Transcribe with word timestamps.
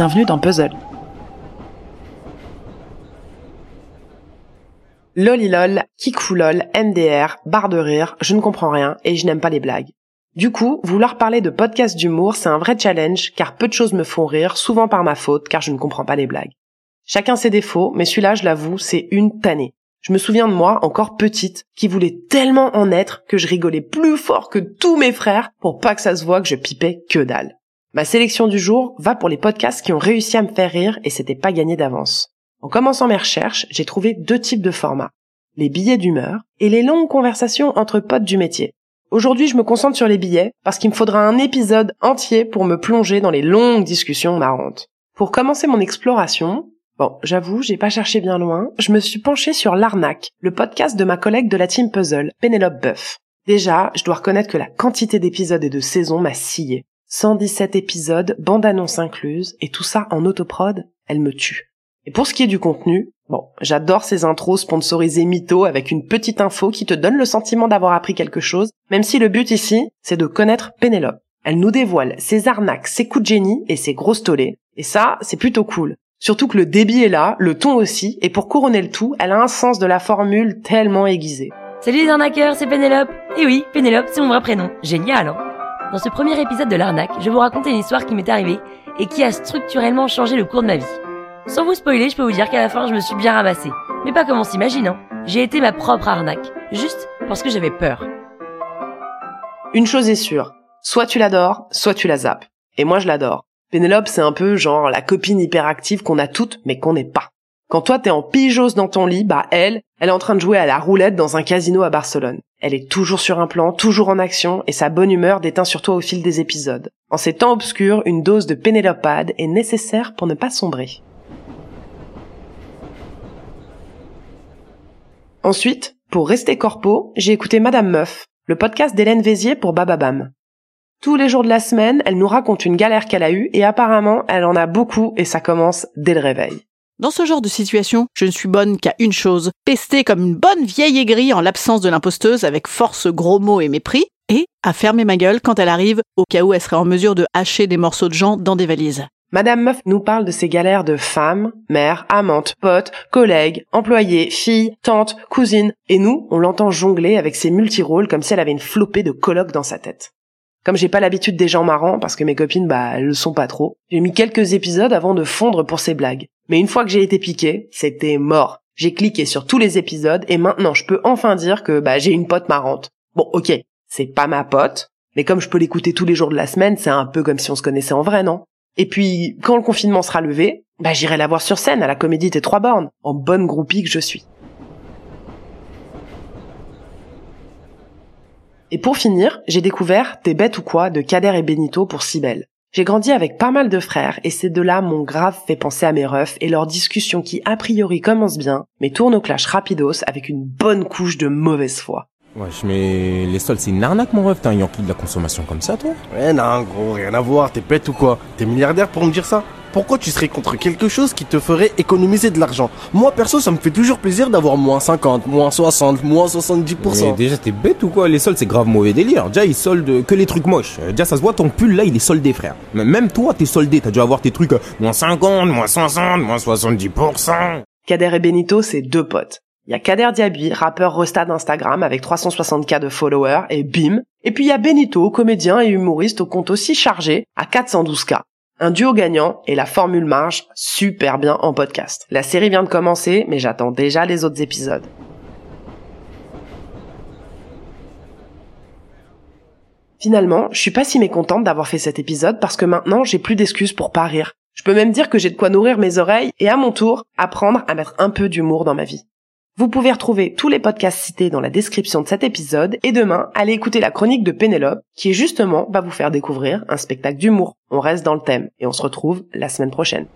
Bienvenue 0.00 0.24
dans 0.24 0.38
Puzzle. 0.38 0.72
Lolilol, 5.14 5.82
Kikoulol, 5.98 6.70
MDR, 6.74 7.36
barre 7.44 7.68
de 7.68 7.76
rire, 7.76 8.16
je 8.22 8.34
ne 8.34 8.40
comprends 8.40 8.70
rien 8.70 8.96
et 9.04 9.14
je 9.14 9.26
n'aime 9.26 9.40
pas 9.40 9.50
les 9.50 9.60
blagues. 9.60 9.90
Du 10.34 10.52
coup, 10.52 10.80
vouloir 10.84 11.18
parler 11.18 11.42
de 11.42 11.50
podcast 11.50 11.98
d'humour, 11.98 12.34
c'est 12.34 12.48
un 12.48 12.56
vrai 12.56 12.78
challenge 12.78 13.34
car 13.36 13.56
peu 13.56 13.68
de 13.68 13.74
choses 13.74 13.92
me 13.92 14.02
font 14.02 14.24
rire, 14.24 14.56
souvent 14.56 14.88
par 14.88 15.04
ma 15.04 15.16
faute 15.16 15.50
car 15.50 15.60
je 15.60 15.70
ne 15.70 15.76
comprends 15.76 16.06
pas 16.06 16.16
les 16.16 16.26
blagues. 16.26 16.52
Chacun 17.04 17.36
ses 17.36 17.50
défauts, 17.50 17.92
mais 17.94 18.06
celui-là, 18.06 18.34
je 18.34 18.44
l'avoue, 18.44 18.78
c'est 18.78 19.06
une 19.10 19.38
tannée. 19.38 19.74
Je 20.00 20.14
me 20.14 20.18
souviens 20.18 20.48
de 20.48 20.54
moi, 20.54 20.82
encore 20.82 21.18
petite, 21.18 21.66
qui 21.76 21.88
voulait 21.88 22.20
tellement 22.30 22.74
en 22.74 22.90
être 22.90 23.24
que 23.28 23.36
je 23.36 23.48
rigolais 23.48 23.82
plus 23.82 24.16
fort 24.16 24.48
que 24.48 24.60
tous 24.60 24.96
mes 24.96 25.12
frères 25.12 25.50
pour 25.60 25.78
pas 25.78 25.94
que 25.94 26.00
ça 26.00 26.16
se 26.16 26.24
voit 26.24 26.40
que 26.40 26.48
je 26.48 26.56
pipais 26.56 27.02
que 27.10 27.18
dalle. 27.18 27.59
Ma 27.92 28.04
sélection 28.04 28.46
du 28.46 28.60
jour 28.60 28.94
va 28.98 29.16
pour 29.16 29.28
les 29.28 29.36
podcasts 29.36 29.84
qui 29.84 29.92
ont 29.92 29.98
réussi 29.98 30.36
à 30.36 30.42
me 30.42 30.54
faire 30.54 30.70
rire 30.70 31.00
et 31.02 31.10
c'était 31.10 31.34
pas 31.34 31.50
gagné 31.50 31.76
d'avance. 31.76 32.28
En 32.62 32.68
commençant 32.68 33.08
mes 33.08 33.16
recherches, 33.16 33.66
j'ai 33.70 33.84
trouvé 33.84 34.14
deux 34.14 34.38
types 34.38 34.62
de 34.62 34.70
formats. 34.70 35.10
Les 35.56 35.68
billets 35.68 35.98
d'humeur 35.98 36.42
et 36.60 36.68
les 36.68 36.84
longues 36.84 37.08
conversations 37.08 37.76
entre 37.76 37.98
potes 37.98 38.22
du 38.22 38.36
métier. 38.36 38.74
Aujourd'hui, 39.10 39.48
je 39.48 39.56
me 39.56 39.64
concentre 39.64 39.96
sur 39.96 40.06
les 40.06 40.18
billets 40.18 40.52
parce 40.62 40.78
qu'il 40.78 40.90
me 40.90 40.94
faudra 40.94 41.26
un 41.26 41.36
épisode 41.36 41.92
entier 42.00 42.44
pour 42.44 42.64
me 42.64 42.78
plonger 42.78 43.20
dans 43.20 43.32
les 43.32 43.42
longues 43.42 43.82
discussions 43.82 44.38
marrantes. 44.38 44.86
Pour 45.16 45.32
commencer 45.32 45.66
mon 45.66 45.80
exploration, 45.80 46.66
Bon, 46.96 47.16
j'avoue, 47.22 47.62
j'ai 47.62 47.78
pas 47.78 47.88
cherché 47.88 48.20
bien 48.20 48.36
loin. 48.36 48.68
Je 48.78 48.92
me 48.92 49.00
suis 49.00 49.20
penchée 49.20 49.54
sur 49.54 49.74
l'arnaque, 49.74 50.32
le 50.40 50.52
podcast 50.52 50.96
de 50.96 51.04
ma 51.04 51.16
collègue 51.16 51.48
de 51.48 51.56
la 51.56 51.66
team 51.66 51.90
Puzzle, 51.90 52.30
Pénélope 52.42 52.82
Buff. 52.82 53.16
Déjà, 53.46 53.90
je 53.94 54.04
dois 54.04 54.16
reconnaître 54.16 54.50
que 54.50 54.58
la 54.58 54.66
quantité 54.66 55.18
d'épisodes 55.18 55.64
et 55.64 55.70
de 55.70 55.80
saisons 55.80 56.20
m'a 56.20 56.34
scié. 56.34 56.84
117 57.12 57.74
épisodes, 57.74 58.36
bande-annonce 58.38 59.00
incluse, 59.00 59.56
et 59.60 59.68
tout 59.68 59.82
ça 59.82 60.06
en 60.12 60.24
autoprod, 60.24 60.84
elle 61.08 61.18
me 61.18 61.32
tue. 61.32 61.72
Et 62.06 62.12
pour 62.12 62.28
ce 62.28 62.32
qui 62.32 62.44
est 62.44 62.46
du 62.46 62.60
contenu, 62.60 63.10
bon, 63.28 63.48
j'adore 63.60 64.04
ces 64.04 64.24
intros 64.24 64.60
sponsorisées 64.60 65.24
mytho 65.24 65.64
avec 65.64 65.90
une 65.90 66.06
petite 66.06 66.40
info 66.40 66.70
qui 66.70 66.86
te 66.86 66.94
donne 66.94 67.16
le 67.16 67.24
sentiment 67.24 67.66
d'avoir 67.66 67.94
appris 67.94 68.14
quelque 68.14 68.38
chose, 68.38 68.70
même 68.92 69.02
si 69.02 69.18
le 69.18 69.26
but 69.26 69.50
ici, 69.50 69.90
c'est 70.02 70.16
de 70.16 70.26
connaître 70.26 70.72
Pénélope. 70.80 71.18
Elle 71.44 71.58
nous 71.58 71.72
dévoile 71.72 72.14
ses 72.18 72.46
arnaques, 72.46 72.86
ses 72.86 73.08
coups 73.08 73.24
de 73.24 73.26
génie 73.26 73.64
et 73.66 73.76
ses 73.76 73.94
grosses 73.94 74.22
tollées. 74.22 74.58
Et 74.76 74.84
ça, 74.84 75.18
c'est 75.20 75.36
plutôt 75.36 75.64
cool. 75.64 75.96
Surtout 76.20 76.46
que 76.46 76.58
le 76.58 76.66
débit 76.66 77.02
est 77.02 77.08
là, 77.08 77.34
le 77.40 77.58
ton 77.58 77.74
aussi, 77.74 78.20
et 78.22 78.30
pour 78.30 78.48
couronner 78.48 78.82
le 78.82 78.90
tout, 78.90 79.16
elle 79.18 79.32
a 79.32 79.42
un 79.42 79.48
sens 79.48 79.80
de 79.80 79.86
la 79.86 79.98
formule 79.98 80.60
tellement 80.62 81.08
aiguisé. 81.08 81.50
Salut 81.80 82.04
les 82.04 82.08
arnaqueurs, 82.08 82.54
c'est 82.54 82.68
Pénélope. 82.68 83.10
Et 83.36 83.46
oui, 83.46 83.64
Pénélope, 83.72 84.06
c'est 84.12 84.20
mon 84.20 84.28
vrai 84.28 84.42
prénom. 84.42 84.70
Génial, 84.84 85.26
hein 85.26 85.49
Dans 85.92 85.98
ce 85.98 86.08
premier 86.08 86.40
épisode 86.40 86.68
de 86.68 86.76
l'arnaque, 86.76 87.10
je 87.20 87.30
vous 87.30 87.40
raconter 87.40 87.70
une 87.70 87.78
histoire 87.78 88.06
qui 88.06 88.14
m'est 88.14 88.28
arrivée 88.28 88.60
et 89.00 89.06
qui 89.06 89.24
a 89.24 89.32
structurellement 89.32 90.06
changé 90.06 90.36
le 90.36 90.44
cours 90.44 90.62
de 90.62 90.68
ma 90.68 90.76
vie. 90.76 90.84
Sans 91.48 91.64
vous 91.64 91.74
spoiler, 91.74 92.08
je 92.08 92.14
peux 92.14 92.22
vous 92.22 92.30
dire 92.30 92.48
qu'à 92.48 92.62
la 92.62 92.68
fin, 92.68 92.86
je 92.86 92.94
me 92.94 93.00
suis 93.00 93.16
bien 93.16 93.32
ramassée. 93.32 93.72
Mais 94.04 94.12
pas 94.12 94.24
comme 94.24 94.38
on 94.38 94.44
s'imagine, 94.44 94.86
hein. 94.86 95.00
J'ai 95.26 95.42
été 95.42 95.60
ma 95.60 95.72
propre 95.72 96.06
arnaque. 96.06 96.52
Juste 96.70 97.08
parce 97.26 97.42
que 97.42 97.50
j'avais 97.50 97.72
peur. 97.72 98.04
Une 99.74 99.86
chose 99.86 100.08
est 100.08 100.14
sûre, 100.14 100.52
soit 100.80 101.06
tu 101.06 101.18
l'adores, 101.18 101.66
soit 101.72 101.94
tu 101.94 102.06
la 102.06 102.18
zappes. 102.18 102.44
Et 102.78 102.84
moi 102.84 103.00
je 103.00 103.08
l'adore. 103.08 103.46
Pénélope, 103.72 104.06
c'est 104.06 104.20
un 104.20 104.32
peu 104.32 104.54
genre 104.54 104.90
la 104.90 105.02
copine 105.02 105.40
hyperactive 105.40 106.04
qu'on 106.04 106.18
a 106.18 106.28
toutes, 106.28 106.60
mais 106.64 106.78
qu'on 106.78 106.92
n'est 106.92 107.04
pas. 107.04 107.30
Quand 107.70 107.82
toi 107.82 108.00
t'es 108.00 108.10
en 108.10 108.24
pijose 108.24 108.74
dans 108.74 108.88
ton 108.88 109.06
lit, 109.06 109.22
bah 109.22 109.46
elle, 109.52 109.82
elle 110.00 110.08
est 110.08 110.12
en 110.12 110.18
train 110.18 110.34
de 110.34 110.40
jouer 110.40 110.58
à 110.58 110.66
la 110.66 110.80
roulette 110.80 111.14
dans 111.14 111.36
un 111.36 111.44
casino 111.44 111.84
à 111.84 111.90
Barcelone. 111.90 112.40
Elle 112.60 112.74
est 112.74 112.90
toujours 112.90 113.20
sur 113.20 113.38
un 113.38 113.46
plan, 113.46 113.72
toujours 113.72 114.08
en 114.08 114.18
action, 114.18 114.64
et 114.66 114.72
sa 114.72 114.88
bonne 114.88 115.12
humeur 115.12 115.38
déteint 115.38 115.64
sur 115.64 115.80
toi 115.80 115.94
au 115.94 116.00
fil 116.00 116.20
des 116.20 116.40
épisodes. 116.40 116.90
En 117.10 117.16
ces 117.16 117.32
temps 117.32 117.52
obscurs, 117.52 118.02
une 118.06 118.24
dose 118.24 118.46
de 118.46 118.56
Pénélopade 118.56 119.34
est 119.38 119.46
nécessaire 119.46 120.16
pour 120.16 120.26
ne 120.26 120.34
pas 120.34 120.50
sombrer. 120.50 121.00
Ensuite, 125.44 125.94
pour 126.10 126.28
rester 126.28 126.58
corpo, 126.58 127.12
j'ai 127.16 127.30
écouté 127.30 127.60
Madame 127.60 127.88
Meuf, 127.88 128.26
le 128.46 128.56
podcast 128.56 128.96
d'Hélène 128.96 129.22
Vézier 129.22 129.54
pour 129.54 129.74
Bababam. 129.74 130.32
Tous 131.00 131.14
les 131.14 131.28
jours 131.28 131.44
de 131.44 131.48
la 131.48 131.60
semaine, 131.60 132.02
elle 132.04 132.18
nous 132.18 132.26
raconte 132.26 132.64
une 132.64 132.74
galère 132.74 133.04
qu'elle 133.04 133.22
a 133.22 133.30
eue 133.30 133.48
et 133.52 133.62
apparemment, 133.62 134.24
elle 134.26 134.44
en 134.44 134.56
a 134.56 134.66
beaucoup 134.66 135.14
et 135.16 135.24
ça 135.24 135.38
commence 135.38 135.86
dès 135.96 136.14
le 136.14 136.20
réveil. 136.20 136.64
Dans 137.00 137.10
ce 137.10 137.24
genre 137.24 137.40
de 137.40 137.48
situation, 137.48 138.08
je 138.12 138.26
ne 138.26 138.30
suis 138.30 138.46
bonne 138.46 138.76
qu'à 138.76 138.94
une 138.98 139.14
chose, 139.14 139.52
pester 139.64 140.04
comme 140.04 140.20
une 140.20 140.34
bonne 140.34 140.66
vieille 140.66 140.98
aigrie 140.98 141.32
en 141.32 141.40
l'absence 141.40 141.80
de 141.80 141.88
l'imposteuse 141.88 142.44
avec 142.44 142.68
force, 142.68 143.06
gros 143.06 143.38
mots 143.38 143.62
et 143.62 143.70
mépris, 143.70 144.04
et 144.28 144.44
à 144.62 144.74
fermer 144.74 145.06
ma 145.06 145.16
gueule 145.16 145.40
quand 145.40 145.58
elle 145.58 145.70
arrive, 145.70 146.02
au 146.18 146.24
cas 146.28 146.42
où 146.42 146.52
elle 146.52 146.60
serait 146.60 146.76
en 146.76 146.84
mesure 146.84 147.14
de 147.14 147.24
hacher 147.32 147.66
des 147.66 147.78
morceaux 147.78 148.10
de 148.10 148.12
gens 148.12 148.36
dans 148.36 148.54
des 148.54 148.66
valises. 148.66 149.06
Madame 149.32 149.62
Meuf 149.62 149.80
nous 149.86 150.00
parle 150.00 150.26
de 150.26 150.30
ses 150.30 150.50
galères 150.50 150.84
de 150.84 150.98
femme, 150.98 151.52
mère, 151.70 152.04
amante, 152.10 152.54
pote, 152.60 152.92
collègue, 153.10 153.64
employée, 153.72 154.28
fille, 154.28 154.76
tante, 154.82 155.16
cousine, 155.30 155.72
et 155.88 155.98
nous, 155.98 156.28
on 156.30 156.38
l'entend 156.38 156.70
jongler 156.70 157.16
avec 157.16 157.34
ses 157.34 157.50
multirôles 157.50 158.08
comme 158.08 158.22
si 158.22 158.34
elle 158.34 158.40
avait 158.40 158.50
une 158.50 158.58
flopée 158.58 159.02
de 159.02 159.12
colloques 159.12 159.52
dans 159.52 159.62
sa 159.62 159.78
tête. 159.78 160.12
Comme 160.64 160.76
j'ai 160.76 160.88
pas 160.88 161.00
l'habitude 161.00 161.36
des 161.36 161.48
gens 161.48 161.64
marrants, 161.64 161.98
parce 161.98 162.16
que 162.16 162.24
mes 162.24 162.34
copines, 162.34 162.68
bah, 162.68 162.92
elles 162.96 163.06
le 163.06 163.14
sont 163.14 163.32
pas 163.32 163.46
trop, 163.46 163.78
j'ai 163.90 164.00
mis 164.00 164.12
quelques 164.12 164.52
épisodes 164.52 164.92
avant 164.92 165.14
de 165.14 165.24
fondre 165.24 165.64
pour 165.64 165.80
ces 165.80 165.94
blagues. 165.94 166.26
Mais 166.48 166.60
une 166.60 166.68
fois 166.68 166.84
que 166.84 166.90
j'ai 166.90 167.02
été 167.02 167.18
piqué, 167.18 167.68
c'était 167.72 168.18
mort. 168.18 168.58
J'ai 168.74 168.92
cliqué 168.92 169.24
sur 169.24 169.46
tous 169.46 169.58
les 169.58 169.78
épisodes 169.78 170.24
et 170.28 170.38
maintenant 170.38 170.74
je 170.74 170.84
peux 170.84 171.00
enfin 171.04 171.34
dire 171.36 171.62
que, 171.62 171.80
bah, 171.80 171.98
j'ai 171.98 172.12
une 172.12 172.26
pote 172.26 172.48
marrante. 172.48 172.90
Bon, 173.14 173.28
ok, 173.32 173.52
c'est 173.88 174.06
pas 174.06 174.26
ma 174.26 174.44
pote, 174.44 174.90
mais 175.16 175.24
comme 175.24 175.40
je 175.40 175.48
peux 175.48 175.58
l'écouter 175.58 175.92
tous 175.92 176.04
les 176.04 176.14
jours 176.14 176.28
de 176.28 176.36
la 176.36 176.46
semaine, 176.46 176.76
c'est 176.76 176.90
un 176.90 177.06
peu 177.06 177.22
comme 177.22 177.38
si 177.38 177.50
on 177.50 177.56
se 177.56 177.62
connaissait 177.62 177.94
en 177.94 178.02
vrai, 178.02 178.22
non? 178.22 178.44
Et 178.76 178.86
puis, 178.86 179.36
quand 179.42 179.56
le 179.56 179.62
confinement 179.62 180.02
sera 180.02 180.20
levé, 180.20 180.64
bah, 180.78 180.92
j'irai 180.92 181.16
la 181.16 181.26
voir 181.26 181.42
sur 181.42 181.58
scène 181.58 181.82
à 181.82 181.86
la 181.86 181.96
comédie 181.96 182.30
des 182.30 182.40
trois 182.40 182.60
bornes, 182.60 182.90
en 183.02 183.14
bonne 183.14 183.46
groupie 183.46 183.82
que 183.82 183.90
je 183.90 183.98
suis. 183.98 184.24
Et 188.72 188.78
pour 188.78 188.96
finir, 188.96 189.40
j'ai 189.48 189.60
découvert 189.60 190.20
T'es 190.22 190.32
bête 190.32 190.58
ou 190.58 190.62
quoi 190.62 190.90
de 190.90 191.00
Kader 191.00 191.32
et 191.34 191.42
Benito 191.42 191.86
pour 191.86 192.02
Cybelle. 192.02 192.46
J'ai 192.72 192.84
grandi 192.84 193.10
avec 193.10 193.36
pas 193.36 193.50
mal 193.50 193.68
de 193.68 193.80
frères 193.80 194.20
et 194.22 194.30
ces 194.30 194.48
deux-là 194.48 194.80
m'ont 194.80 195.02
grave 195.02 195.36
fait 195.44 195.56
penser 195.56 195.86
à 195.86 195.92
mes 195.92 196.06
refs 196.06 196.36
et 196.40 196.48
leurs 196.48 196.68
discussions 196.68 197.20
qui 197.20 197.42
a 197.44 197.56
priori 197.56 198.00
commencent 198.00 198.38
bien, 198.38 198.66
mais 198.80 198.90
tournent 198.90 199.16
au 199.16 199.20
clash 199.20 199.46
rapidos 199.46 200.04
avec 200.06 200.28
une 200.28 200.44
bonne 200.44 200.84
couche 200.84 201.18
de 201.18 201.26
mauvaise 201.26 201.80
foi. 201.80 202.06
Wesh, 202.36 202.62
mais 202.62 203.26
les 203.26 203.40
soldes, 203.40 203.58
c'est 203.58 203.70
une 203.70 203.82
arnaque, 203.82 204.12
mon 204.12 204.22
ref. 204.22 204.40
T'es 204.40 204.46
un 204.46 204.52
yankee 204.52 204.82
de 204.82 204.88
la 204.88 204.94
consommation 204.94 205.42
comme 205.42 205.60
ça, 205.60 205.76
toi? 205.76 205.90
Ouais, 206.14 206.32
non, 206.32 206.62
gros, 206.62 206.92
rien 206.92 207.12
à 207.12 207.20
voir. 207.20 207.50
T'es 207.50 207.60
bête 207.60 207.88
ou 207.88 207.92
quoi? 207.92 208.20
T'es 208.36 208.46
milliardaire 208.46 208.86
pour 208.86 209.04
me 209.04 209.10
dire 209.10 209.26
ça? 209.26 209.42
Pourquoi 209.72 209.98
tu 209.98 210.10
serais 210.10 210.28
contre 210.28 210.56
quelque 210.56 210.88
chose 210.88 211.14
qui 211.14 211.24
te 211.24 211.38
ferait 211.38 211.70
économiser 211.78 212.30
de 212.30 212.40
l'argent? 212.40 212.70
Moi, 212.92 213.12
perso, 213.12 213.38
ça 213.38 213.50
me 213.50 213.56
fait 213.56 213.70
toujours 213.70 213.98
plaisir 213.98 214.28
d'avoir 214.28 214.56
moins 214.56 214.80
50, 214.80 215.26
moins 215.26 215.50
60, 215.50 216.02
moins 216.02 216.26
70%. 216.26 217.04
Mais 217.04 217.12
déjà, 217.12 217.36
t'es 217.36 217.52
bête 217.52 217.82
ou 217.82 217.88
quoi? 217.88 218.08
Les 218.08 218.18
soldes, 218.18 218.36
c'est 218.36 218.46
grave 218.46 218.66
mauvais 218.66 218.92
délire. 218.92 219.28
Déjà, 219.28 219.44
ils 219.44 219.54
soldent 219.54 220.04
que 220.04 220.14
les 220.14 220.26
trucs 220.26 220.46
moches. 220.46 220.78
Déjà, 220.88 221.04
ça 221.04 221.16
se 221.16 221.22
voit, 221.22 221.32
ton 221.32 221.48
pull, 221.48 221.76
là, 221.76 221.84
il 221.84 221.94
est 221.94 222.00
soldé, 222.00 222.32
frère. 222.32 222.56
Mais 222.74 222.84
Même 222.84 223.10
toi, 223.12 223.32
t'es 223.32 223.46
soldé. 223.46 223.80
T'as 223.80 223.92
dû 223.92 224.00
avoir 224.00 224.20
tes 224.20 224.32
trucs 224.32 224.52
euh, 224.52 224.58
moins 224.80 224.92
50, 224.92 225.48
moins 225.48 225.66
60, 225.68 226.20
moins 226.20 226.36
70%. 226.36 227.62
Kader 227.86 228.10
et 228.14 228.18
Benito, 228.18 228.62
c'est 228.62 228.82
deux 228.82 229.06
potes. 229.06 229.40
Il 229.66 229.72
y 229.72 229.74
a 229.74 229.78
Kader 229.78 230.08
Diaby, 230.12 230.52
rappeur 230.52 230.96
resta 230.96 231.24
d'Instagram 231.24 231.82
avec 231.82 232.02
360k 232.02 232.80
de 232.80 232.88
followers, 232.88 233.42
et 233.50 233.62
bim. 233.62 234.00
Et 234.24 234.32
puis 234.32 234.44
il 234.44 234.48
y 234.48 234.52
a 234.52 234.58
Benito, 234.58 235.10
comédien 235.10 235.60
et 235.60 235.68
humoriste 235.68 236.20
au 236.20 236.26
compte 236.26 236.50
aussi 236.50 236.74
chargé, 236.74 237.24
à 237.36 237.44
412k. 237.44 238.20
Un 238.62 238.70
duo 238.70 238.92
gagnant 238.92 239.40
et 239.46 239.54
la 239.54 239.64
formule 239.64 240.04
marche 240.04 240.46
super 240.54 241.18
bien 241.18 241.38
en 241.40 241.54
podcast. 241.54 242.06
La 242.10 242.22
série 242.22 242.50
vient 242.50 242.62
de 242.62 242.68
commencer, 242.68 243.24
mais 243.26 243.38
j'attends 243.38 243.70
déjà 243.70 244.04
les 244.04 244.22
autres 244.22 244.42
épisodes. 244.42 244.84
Finalement, 249.98 250.48
je 250.50 250.60
suis 250.60 250.70
pas 250.70 250.84
si 250.84 250.98
mécontente 250.98 251.42
d'avoir 251.42 251.68
fait 251.68 251.78
cet 251.78 251.98
épisode 251.98 252.38
parce 252.38 252.58
que 252.58 252.66
maintenant 252.66 253.02
j'ai 253.02 253.18
plus 253.18 253.34
d'excuses 253.34 253.72
pour 253.72 253.92
pas 253.92 254.04
rire. 254.04 254.34
Je 254.52 254.62
peux 254.62 254.74
même 254.74 254.92
dire 254.92 255.08
que 255.08 255.18
j'ai 255.18 255.30
de 255.30 255.36
quoi 255.36 255.48
nourrir 255.48 255.78
mes 255.78 255.96
oreilles 255.96 256.32
et 256.38 256.50
à 256.50 256.58
mon 256.58 256.70
tour 256.70 257.04
apprendre 257.16 257.64
à 257.66 257.74
mettre 257.74 257.94
un 257.96 258.10
peu 258.10 258.28
d'humour 258.28 258.64
dans 258.64 258.74
ma 258.74 258.84
vie. 258.84 259.06
Vous 259.56 259.68
pouvez 259.68 259.92
retrouver 259.92 260.34
tous 260.34 260.48
les 260.48 260.58
podcasts 260.58 261.00
cités 261.00 261.28
dans 261.28 261.40
la 261.40 261.50
description 261.50 262.00
de 262.00 262.08
cet 262.08 262.24
épisode 262.24 262.78
et 262.82 262.92
demain, 262.92 263.28
allez 263.34 263.52
écouter 263.52 263.80
la 263.80 263.90
chronique 263.90 264.24
de 264.24 264.32
Pénélope 264.32 264.80
qui 264.96 265.12
justement 265.12 265.66
va 265.70 265.80
vous 265.80 265.90
faire 265.90 266.10
découvrir 266.10 266.64
un 266.68 266.76
spectacle 266.76 267.18
d'humour. 267.18 267.56
On 267.70 267.80
reste 267.80 268.04
dans 268.04 268.14
le 268.14 268.20
thème 268.20 268.50
et 268.58 268.66
on 268.66 268.72
se 268.72 268.82
retrouve 268.82 269.24
la 269.34 269.48
semaine 269.48 269.70
prochaine. 269.70 270.06